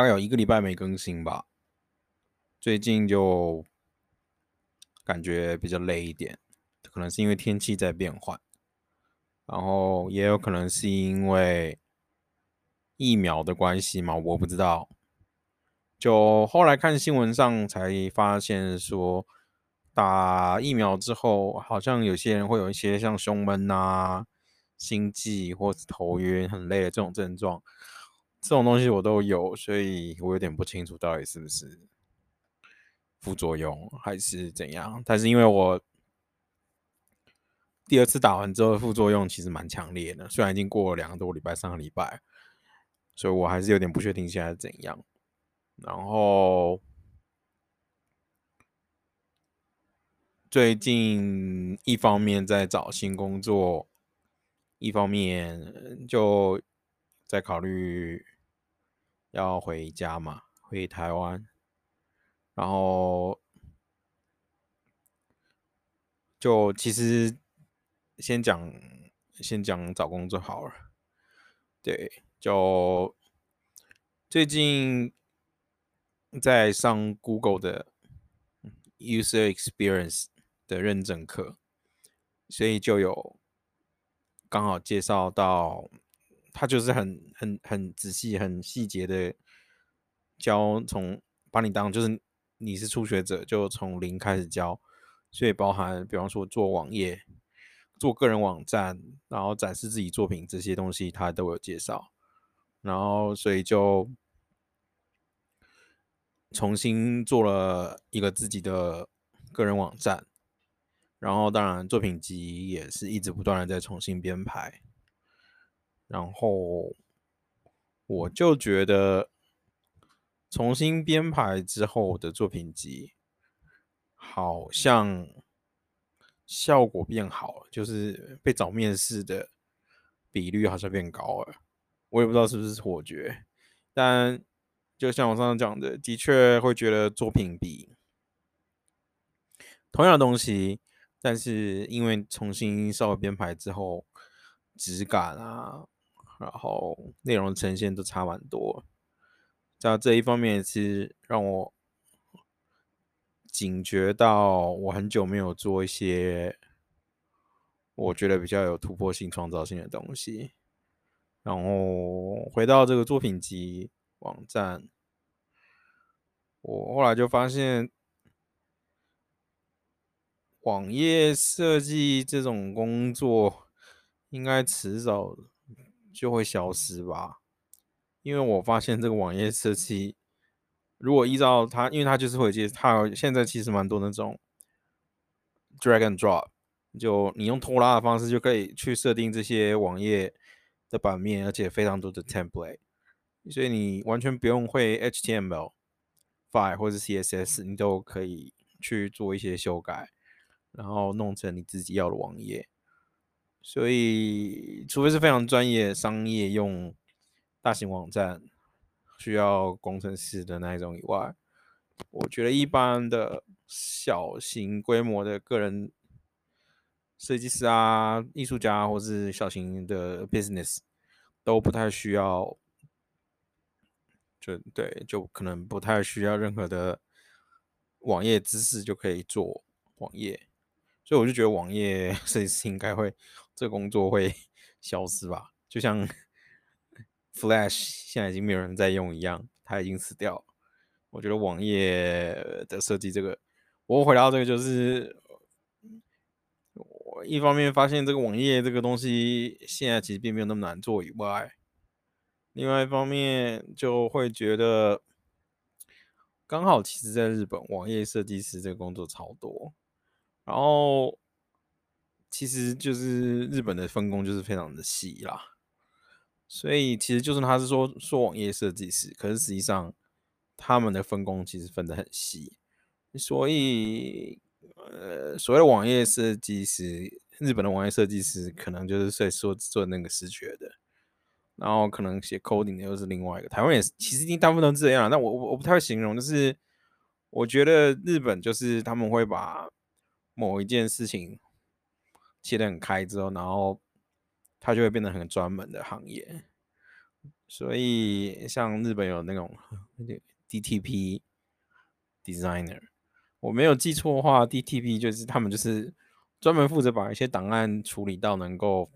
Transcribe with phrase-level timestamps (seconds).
[0.00, 1.44] 大概有一个礼拜没更新吧。
[2.58, 3.66] 最近就
[5.04, 6.38] 感觉比较累一点，
[6.90, 8.40] 可能是因为天气在变换，
[9.44, 11.78] 然后也有可能是因为
[12.96, 14.88] 疫苗的关系嘛，我不知道。
[15.98, 19.26] 就后来看新闻上才发现说，
[19.92, 24.24] 打疫苗之后，好像有些人会有一些像胸闷啊。
[24.78, 27.62] 心悸或是头晕、很累的这种症状，
[28.40, 31.80] 这种东西我都有，所以我有点不清楚到底是不是
[33.20, 35.02] 副作用还是怎样。
[35.04, 35.80] 但是因为我
[37.86, 42.20] 第二次打完之后副作用其实蛮强烈的，虽然已经过了两个多礼拜、三个礼拜，
[43.14, 45.04] 所以我还是有点不确定现在怎样。
[45.76, 46.80] 然后
[50.50, 53.86] 最近一方面在找新工作。
[54.82, 56.58] 一方面就
[57.26, 58.24] 在考虑
[59.30, 61.46] 要回家嘛，回台湾，
[62.54, 63.40] 然后
[66.38, 67.38] 就其实
[68.18, 68.72] 先讲
[69.34, 70.72] 先讲找工作好了，
[71.82, 73.14] 对，就
[74.28, 75.12] 最近
[76.42, 77.86] 在上 Google 的
[78.98, 80.26] User Experience
[80.66, 81.56] 的认证课，
[82.48, 83.36] 所以就有。
[84.52, 85.88] 刚好介绍到，
[86.52, 89.34] 他就是很很很仔细、很细节的
[90.38, 91.20] 教，从
[91.50, 92.20] 把你当就是
[92.58, 94.80] 你是初学者，就从零开始教，
[95.30, 97.22] 所以包含比方说做网页、
[97.98, 102.12] 做个人网站，然后展示自己作品这些东西，他都有介绍。
[102.80, 104.10] 然后所以就
[106.52, 109.08] 重新做了一个自己的
[109.52, 110.26] 个人网站。
[111.18, 114.80] 然后，当然，作品集也是一直不断的在重新编排。
[116.10, 116.96] 然后，
[118.06, 119.30] 我就觉得
[120.50, 123.12] 重新编排之后的作品集，
[124.16, 125.28] 好像
[126.44, 129.50] 效果变好了，就是被找面试的
[130.32, 131.54] 比率好像变高了。
[132.08, 133.44] 我也不知道是不是错觉，
[133.94, 134.42] 但
[134.98, 137.94] 就像我上次讲的，的确会觉得作品比
[139.92, 140.80] 同样的东西。
[141.22, 144.06] 但是因为重新稍微编排之后，
[144.74, 145.86] 质感啊，
[146.40, 148.84] 然后内容呈现都差蛮多。
[149.78, 151.72] 在这一方面是让我
[153.52, 156.58] 警觉到，我很久没有做一些
[157.94, 160.52] 我觉得比较有突破性、创造性的东西。
[161.44, 164.88] 然后回到这个作品集网站，
[166.62, 167.90] 我后来就发现。
[170.64, 173.66] 网页设计这种工作，
[174.28, 175.34] 应该迟早
[176.12, 177.38] 就会消失吧？
[178.22, 180.16] 因为我发现这个网页设计，
[180.98, 184.38] 如果依照它，因为它就是会接，它现在其实蛮多那种
[185.80, 186.48] drag and drop，
[186.98, 190.34] 就你用拖拉的方式就可以去设定这些网页
[190.88, 192.78] 的版面，而且非常多的 template，
[193.50, 195.72] 所以你完全不用会 HTML、
[196.52, 200.10] file 或者 CSS，你都可以去做一些修改。
[200.72, 202.68] 然后弄成你自己要的网页，
[203.62, 206.94] 所以除非是非常专业商业用
[207.60, 208.42] 大型网站
[209.18, 211.34] 需要工程师的那一种以外，
[212.10, 215.92] 我觉得一般的小型规模的个人
[217.18, 220.78] 设计师啊、艺术家或是小型的 business
[221.44, 222.56] 都不太需要，
[224.40, 226.98] 就对，就可能不太需要任何的
[227.98, 229.62] 网页知识就可以做
[229.96, 230.46] 网页。
[231.04, 233.14] 所以我就觉得网页 设计师应该会
[233.54, 234.34] 这工作会
[234.80, 236.08] 消失吧，就像
[237.34, 240.44] Flash 现在已经没有人在用一样，它已经死掉了。
[241.10, 242.34] 我觉得网页
[242.68, 243.38] 的设计这个，
[243.86, 245.20] 我回到这个就是，
[246.74, 251.52] 我一方面发现这个网页这个东西现在其实并没有那么难做以外，
[252.52, 255.02] 另外一方面就会觉得，
[256.46, 259.74] 刚好其实在日本网页设计师这个工作超多。
[260.44, 261.16] 然后，
[262.30, 265.40] 其实就是日本的分工就是非常的细啦，
[266.46, 269.92] 所以其实就算他是说说网页设计师，可是实际上
[270.56, 272.56] 他们的分工其实分得很细，
[273.14, 274.40] 所以
[274.92, 280.70] 呃，所谓的网页设计师，日本的网页设计师可能就是在说做那个视觉的，
[281.56, 286.56] 然后可能写 coding 的又是另外一个，台湾也是，其实一定大部分都这样，但我我我不太会形容，就是
[287.30, 289.68] 我觉得日本就是他们会把
[290.34, 291.38] 某一件事情
[292.42, 293.80] 切得很开之后，然后
[294.58, 296.44] 它就会变得很专门的行业。
[297.46, 299.56] 所以像日本有那种
[300.48, 301.20] DTP
[302.24, 302.80] designer，
[303.40, 305.92] 我没有记错的话，DTP 就是他们就是
[306.40, 308.90] 专门负责把一些档案处理到能够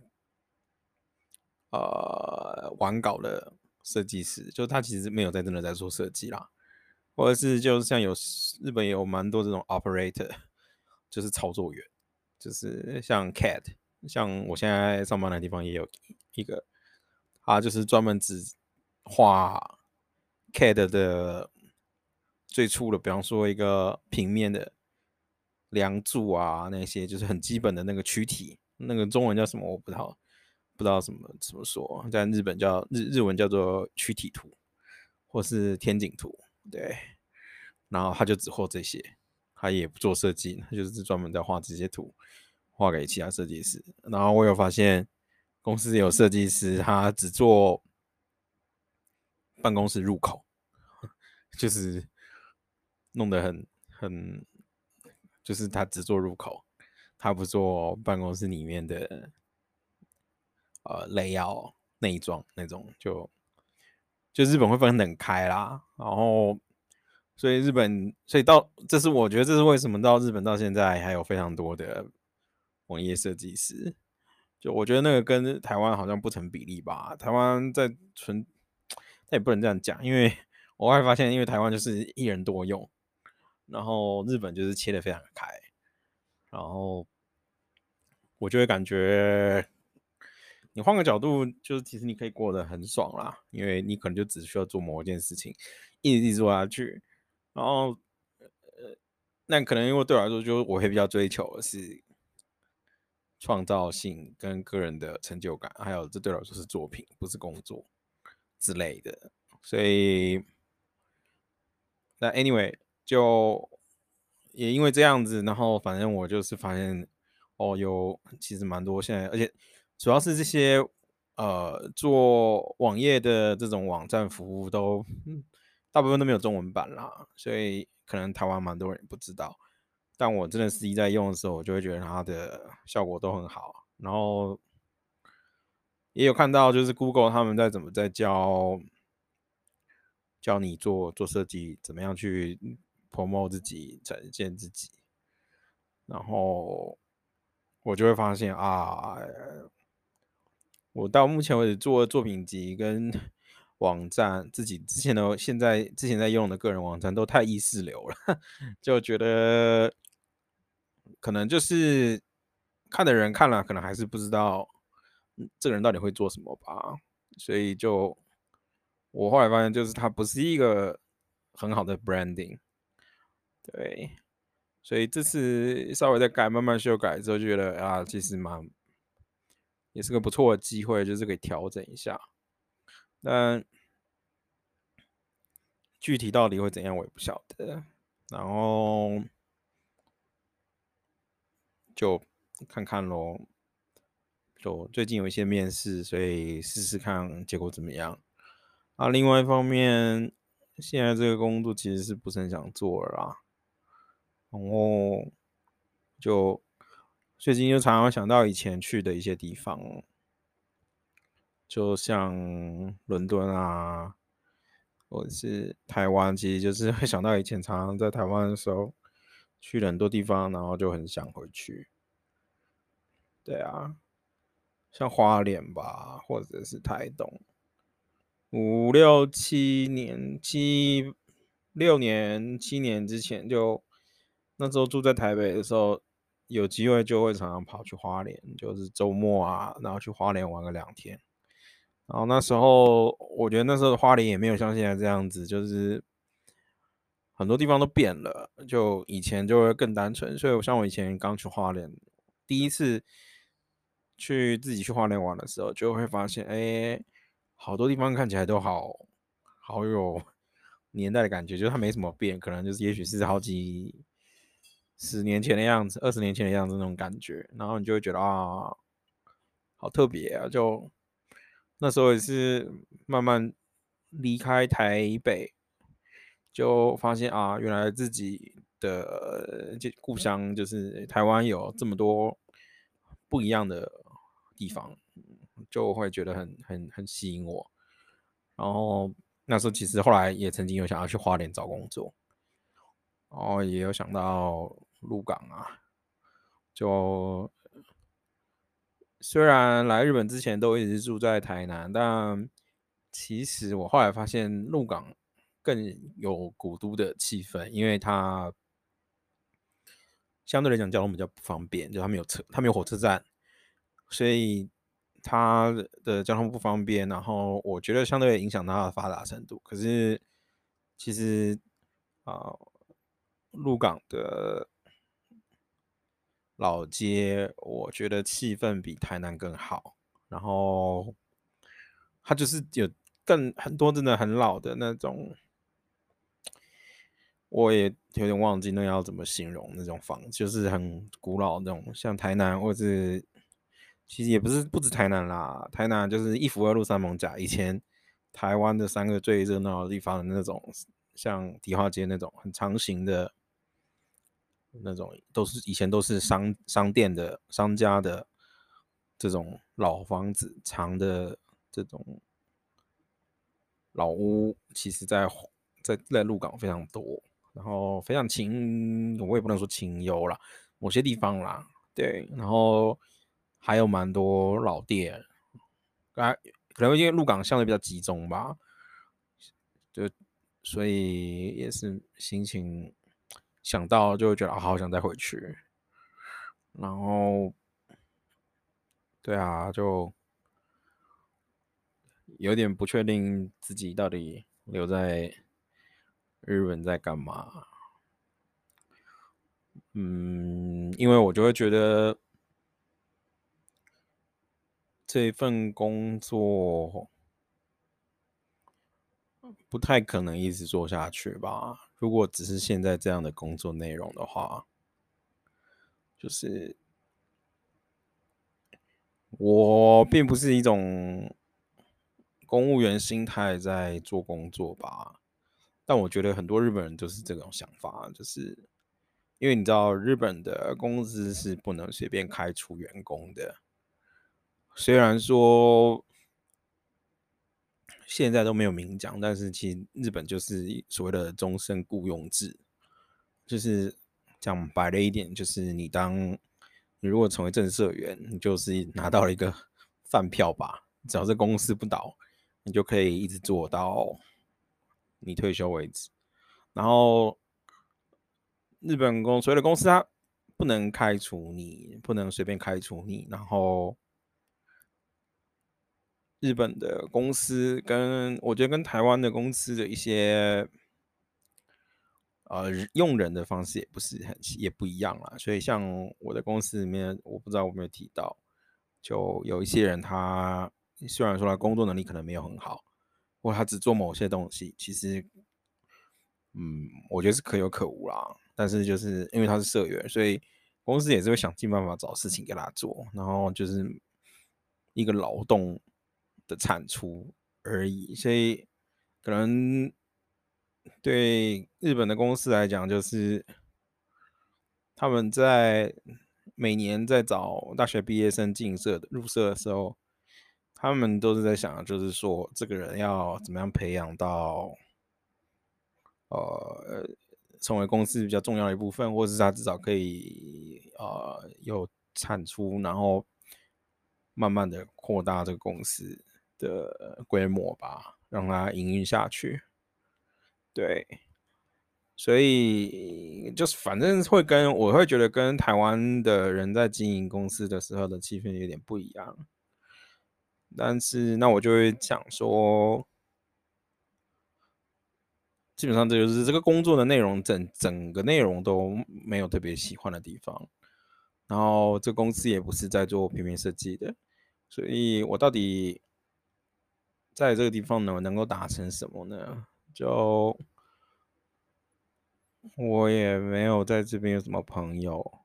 [1.70, 6.50] 呃完稿的设计师，就他其实没有在真的在做设计啦，
[7.16, 8.14] 或者是就是像有
[8.62, 10.30] 日本有蛮多这种 operator，
[11.10, 11.84] 就是操作员，
[12.44, 13.74] 就是像 CAD，
[14.06, 15.88] 像我现在上班的地方也有
[16.34, 16.64] 一个。
[17.46, 18.42] 啊，就是专门只
[19.02, 19.78] 画
[20.54, 21.50] CAD 的
[22.46, 24.72] 最初的，比方说一个平面的
[25.68, 30.16] 梁柱啊，那些就是很基本的那个躯体，那个中文叫什么我不知道，
[30.74, 34.56] 不知道怎么怎么说，在日本叫日日文叫做躯体图，
[35.26, 36.38] 或是天井图，
[36.72, 36.96] 对。
[37.90, 39.18] 然后他就只画这些，
[39.64, 42.14] 他也不做设计，他就是专门在画这些图，
[42.72, 43.82] 画给其他设计师。
[44.02, 45.08] 然后我有发现。
[45.62, 47.82] 公司有设计师，他只做
[49.62, 50.44] 办公室入口，
[51.58, 52.06] 就是
[53.12, 54.44] 弄得很很，
[55.42, 56.66] 就是他只做入口，
[57.16, 59.30] 他不做办公室里面的
[60.82, 63.30] 呃内要内装那种，就
[64.34, 65.82] 就日本会分很开啦。
[65.96, 66.60] 然后，
[67.36, 72.06] 所以日本，所以到这是我觉得这是为什么到日本到现在还有非常多的
[72.86, 73.94] 网页设计师。
[74.60, 77.14] 就我觉得那个跟台湾好像不成比例吧。
[77.16, 78.46] 台湾在纯，
[79.28, 80.38] 但也不能这样讲，因为
[80.78, 82.88] 我会发现，因为台湾就是一人多用，
[83.66, 85.46] 然后日本就是切的非常开，
[86.50, 87.06] 然后
[88.38, 89.68] 我就会感觉，
[90.72, 95.54] 你换个角度，就是其实你可以过得很爽啦，因为你可能就只需要做某一件事情，
[96.00, 97.02] 一直一直做下去，
[97.54, 97.96] 然后
[98.38, 98.94] 呃，
[99.46, 102.04] 那可能因为对我来说，就是我会比较追求的是。
[103.40, 107.84] 创造性跟个人的成就感，还有这对我来说是作品，不是工作
[108.58, 109.30] 之类的。
[109.60, 110.42] 所以，
[112.20, 112.74] 那 anyway
[113.04, 113.68] 就
[114.52, 117.06] 也因为这样子，然后反正我就是发现
[117.58, 119.52] 哦，有其实蛮多现在，而且
[119.98, 120.82] 主要是这些
[121.34, 125.04] 呃做网页的这种网站服务都
[125.94, 129.56] 大部分都没有中文版啦，所以可能台湾蛮多人不知道。
[130.16, 133.86] 但我真的实际在用的时候，我就会觉得它的效果都很好。
[133.98, 134.58] 然后
[136.12, 138.80] 也有看到，就是 Google 他们在怎么在教
[140.40, 142.58] 教你做做设计，怎么样去
[143.12, 144.90] promote 自己，展现自己。
[146.06, 146.98] 然后
[147.84, 149.16] 我就会发现啊，
[150.92, 153.12] 我到目前为止做的作品集跟
[153.78, 158.40] 网站，自己之前的、现在之前在用的个人网站都太意识流了，
[158.80, 159.92] 就觉得。
[161.20, 162.20] 可能就是
[162.90, 164.66] 看的人看了，可能还是不知道
[165.58, 166.96] 这个人到底会做什么吧。
[167.38, 168.16] 所以就
[169.10, 170.98] 我后来发现，就是它不是一个
[171.54, 172.58] 很好的 branding。
[173.62, 174.16] 对，
[174.82, 178.68] 所以这次稍微再改，慢慢修改之后，就觉得啊，其实蛮
[179.92, 182.18] 也是个不错的机会，就是可以调整一下。
[183.24, 183.64] 但
[185.98, 187.82] 具体到底会怎样，我也不晓得。
[188.28, 189.22] 然后。
[191.96, 192.20] 就
[192.66, 193.38] 看看喽，
[194.56, 198.20] 就最近有一些面试，所以试试看结果怎么样。
[198.96, 200.32] 啊，另外一方面，
[200.78, 203.44] 现在这个工作其实是不是很想做了。
[204.50, 205.30] 然后
[206.18, 206.60] 就
[207.38, 209.80] 最近就常常想到以前去的一些地方，
[211.74, 212.32] 就像
[213.06, 214.14] 伦敦啊，
[215.08, 218.94] 或者是台湾，其实就是会想到以前常常在台湾的时候。
[219.66, 221.88] 去了很多地方，然后就很想回去。
[223.42, 223.96] 对啊，
[224.92, 227.40] 像花莲吧，或者是台东，
[228.50, 231.14] 五六七年、七
[231.72, 233.84] 六年、七年之前就，就
[234.56, 236.02] 那时候住在台北的时候，
[236.46, 241.18] 有机会就会常常跑去花莲，就是周末啊，然后去花莲玩个两天。
[242.06, 246.02] 然后那时候，我觉得那时候的花莲也没有像现在这样子，就是。
[247.36, 251.92] 很多地方都变了，就以前就会更单纯，所以我像我以前刚去花莲，
[252.46, 253.02] 第一次
[254.16, 257.02] 去自己去花莲玩的时候，就会发现，哎，
[257.56, 259.00] 好多地方看起来都好
[259.60, 260.22] 好有
[260.92, 264.04] 年代的感觉，就是它没什么变，可能就是也许是好几
[264.96, 268.72] 十年前的样子，二十年前的样子那种感觉，然后你就会觉得啊，
[269.76, 270.88] 好特别啊，就
[271.78, 272.72] 那时候也是
[273.06, 273.52] 慢慢
[274.10, 275.52] 离开台北。
[276.52, 282.38] 就发现啊，原来自己的故乡就是台湾有这么多
[283.28, 283.90] 不一样的
[284.54, 284.96] 地方，
[285.68, 287.68] 就会觉得很很很吸引我。
[288.54, 289.12] 然后
[289.46, 292.14] 那时候其实后来也曾经有想要去花莲找工作，
[293.30, 295.80] 然后也有想到鹿港啊，
[296.72, 297.50] 就
[299.26, 302.46] 虽然来日本之前都一直住在台南，但
[303.10, 305.16] 其实我后来发现鹿港
[305.62, 308.52] 更有古都的气氛，因为它
[310.44, 313.24] 相对来讲交通比较不方便，就它没有车，它没有火车站，
[314.10, 314.68] 所以。
[315.26, 319.58] 它的交通不方便，然后我觉得相对影响到它的发达程度。
[319.64, 320.20] 可是
[320.98, 321.58] 其实
[322.24, 322.54] 啊，
[323.52, 324.68] 鹿港的
[326.56, 329.94] 老街，我觉得气氛比台南更好。
[330.28, 331.14] 然后
[332.22, 332.88] 它就是有
[333.24, 335.34] 更很多真的很老的那种，
[337.48, 343.24] 我也有点忘记那要怎么形容那种房，就是很古老那种，像台南或是。
[344.06, 347.80] 其实也不是不止台南啦，台南就是一府二路三艋舺，以前
[348.34, 350.62] 台湾的三个最热闹的地方的那种，
[351.14, 353.32] 像迪化街那种很长形的，
[354.82, 358.26] 那种都是以前都是商商店的商家的
[359.18, 361.38] 这种老房子，长的
[361.70, 362.20] 这种
[363.92, 365.28] 老屋，其实在
[365.82, 370.38] 在在鹿港非常多，然后非常清，我也不能说清幽啦，
[370.78, 372.98] 某些地方啦，对，然后。
[373.66, 375.24] 还有蛮多老店，
[376.16, 376.34] 啊，
[376.74, 378.54] 可能因为鹿港相对比较集中吧，
[379.90, 380.06] 就
[380.62, 382.92] 所以也是心情
[383.74, 385.58] 想到就会觉得好想再回去，
[386.74, 387.52] 然后
[389.20, 390.14] 对啊，就
[392.38, 395.34] 有点不确定自己到底留在
[396.42, 397.66] 日本在干嘛，
[399.94, 402.16] 嗯，因为我就会觉得。
[405.06, 407.08] 这份工作
[409.68, 411.83] 不太可能一直做下去吧？
[411.96, 414.66] 如果只是现在这样的工作内容的话，
[416.18, 416.76] 就是
[419.30, 421.34] 我并不是一种
[422.46, 425.20] 公务员心态在做工作吧。
[425.84, 428.58] 但我觉得很多日本人都是这种想法，就是
[429.38, 433.56] 因为你知道日本的公司是不能随便开除员工的。
[434.74, 436.04] 虽然说
[438.16, 442.56] 现在都没有明讲，但是其实日本就是所谓的终身雇佣制，
[443.44, 443.92] 就是
[444.38, 446.16] 讲白了一点，就是你当
[447.00, 449.52] 你如果成为正社员，你就是拿到了一个
[450.08, 452.16] 饭票吧，只要这公司不倒，
[452.62, 454.16] 你就可以一直做到
[455.18, 456.08] 你退休为止。
[456.72, 457.36] 然后
[458.78, 460.06] 日本公所谓的公司，它
[460.56, 463.96] 不能开除你，不能随便开除你，然后。
[466.44, 470.68] 日本的公司跟我觉得跟台湾的公司的一些
[472.50, 475.82] 呃用人的方式也不是很也不一样啦，所以像
[476.18, 478.36] 我的公司里面，我不知道我有没有提到，
[479.00, 480.70] 就有一些人他
[481.08, 482.84] 虽然说他工作能力可能没有很好，
[483.40, 485.26] 或他只做某些东西，其实
[486.52, 488.36] 嗯，我觉得是可有可无啦。
[488.54, 490.38] 但是就是因为他是社员，所以
[490.82, 493.82] 公司也是会想尽办法找事情给他做，然后就是
[494.92, 495.80] 一个劳动。
[496.46, 497.32] 的产出
[497.62, 498.66] 而已，所以
[499.22, 499.92] 可能
[501.00, 503.44] 对日本的公司来讲，就是
[504.94, 505.94] 他们在
[506.54, 509.96] 每年在找大学毕业生进社的入社的时候，
[510.74, 514.74] 他们都是在想，就是说这个人要怎么样培养到
[516.28, 517.08] 呃
[517.60, 523.24] 成为公司比较重要的一部分，或者是他至少可以呃有产出，然后
[524.34, 526.22] 慢慢的扩大这个公司。
[526.58, 529.62] 的规模吧，让它营运下去。
[530.72, 531.06] 对，
[532.16, 539.46] 所以就是反正会跟我会觉得跟台湾的人在经营公司的时候的气氛有点不一样。
[540.76, 543.06] 但是那我就会讲说，
[545.76, 550.68] 基本上这就是这个工作的内容，整整个内容都没有特别喜欢的地方。
[551.46, 554.12] 然后这公司也不是在做平面设计的，
[554.68, 556.00] 所以我到底。
[557.34, 559.66] 在这个地方呢，能够达成什么呢？
[559.92, 560.56] 就
[562.76, 565.40] 我也没有在这边有什么朋友，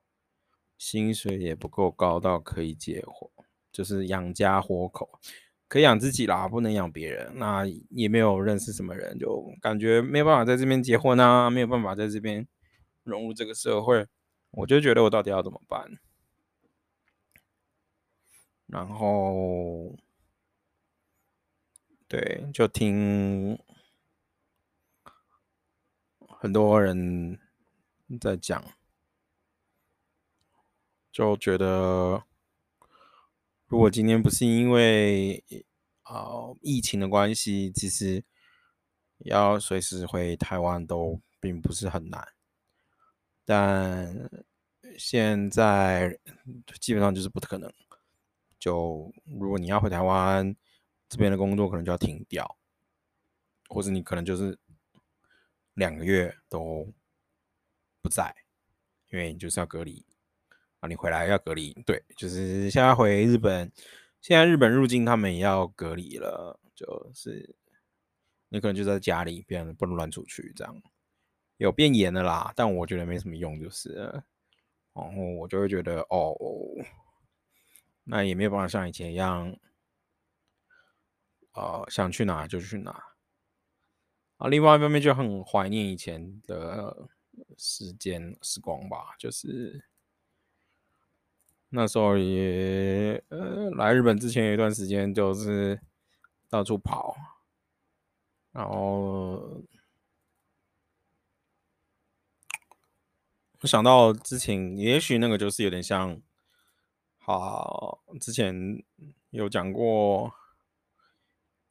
[0.77, 3.27] 薪水也不够高到可以结婚，
[3.72, 5.19] 就是养家活口，
[5.67, 7.31] 可以养自己啦，不能养别人。
[7.36, 12.48] 那也没有认识什么人，就感觉没有办法在这边结婚啊，没有办法在这边
[13.03, 14.05] 融入这个社会，
[14.51, 15.98] 我就觉得我到底要怎么办？
[18.67, 19.98] 然后。
[22.09, 23.59] 对，就听
[26.27, 27.39] 很多人
[28.19, 28.65] 在讲，
[31.11, 32.23] 就觉得
[33.67, 35.43] 如果今天不是因为
[36.01, 38.23] 啊、呃、疫情的关系，其实
[39.19, 42.27] 要随时回台湾都并不是很难，
[43.45, 44.31] 但
[44.97, 46.19] 现在
[46.81, 47.71] 基本上就是不可能。
[48.57, 50.55] 就如果你要回台湾，
[51.09, 52.57] 这边的工作可能就要停掉，
[53.67, 54.57] 或者你可能就是
[55.73, 56.87] 两个月都
[58.01, 58.33] 不在，
[59.09, 60.05] 因为你就是要隔离
[60.79, 61.73] 啊，你回来要隔离。
[61.85, 63.71] 对，就是现在回日本，
[64.21, 67.55] 现在日本入境他们也要隔离了，就是
[68.49, 70.81] 你可能就在家里，变不能乱出去，这样
[71.57, 73.95] 有变严了啦，但我觉得没什么用，就是，
[74.93, 76.37] 然后我就会觉得哦。
[78.11, 79.55] 那也没有办法像以前一样，
[81.59, 82.91] 呃，想去哪就去哪
[84.37, 84.47] 啊。
[84.47, 87.09] 另外一方面就很怀念以前的
[87.57, 89.83] 时间时光吧，就是
[91.67, 95.81] 那时候也呃来日本之前有一段时间就是
[96.47, 97.17] 到处跑，
[98.53, 99.61] 然后
[103.59, 106.21] 我想到之前也许那个就是有点像。
[107.21, 108.83] 好，之前
[109.29, 110.29] 有讲过《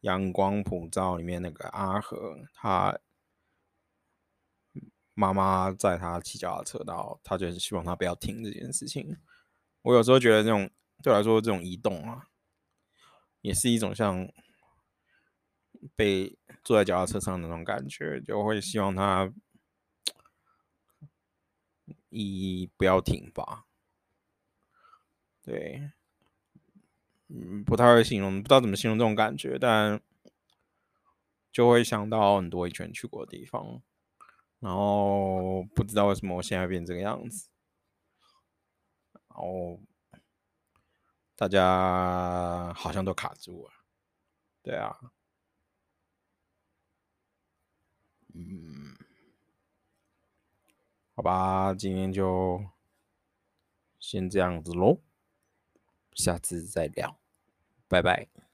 [0.00, 2.99] 阳光普照》里面那个阿和，他
[5.14, 9.17] 妈妈载他骑脚踏车，然后他就是希望他不要停这件事情。
[9.83, 10.71] 我有时候觉得这种
[11.02, 12.28] 对我来说，这种移动啊，
[13.40, 14.28] 也是一种像
[15.97, 19.32] 被坐在脚踏车上那种感觉，就会希望他
[22.11, 23.65] 一不要停吧。
[25.43, 25.91] 对，
[27.28, 30.00] 嗯，不太会形容，不知道怎么形容这种感觉，但
[31.52, 33.82] 就会想到很多以前去过的地方，
[34.60, 37.49] 然后不知道为什么我现在变这个样子，
[39.12, 39.80] 然后
[41.36, 43.73] 大家好像都卡住了，
[44.62, 44.97] 对啊，
[48.34, 48.97] 嗯，
[51.14, 52.64] 好吧，今天就
[53.99, 55.07] 先这样子喽。
[56.19, 57.17] 下次再聊，
[57.89, 58.48] 拜拜。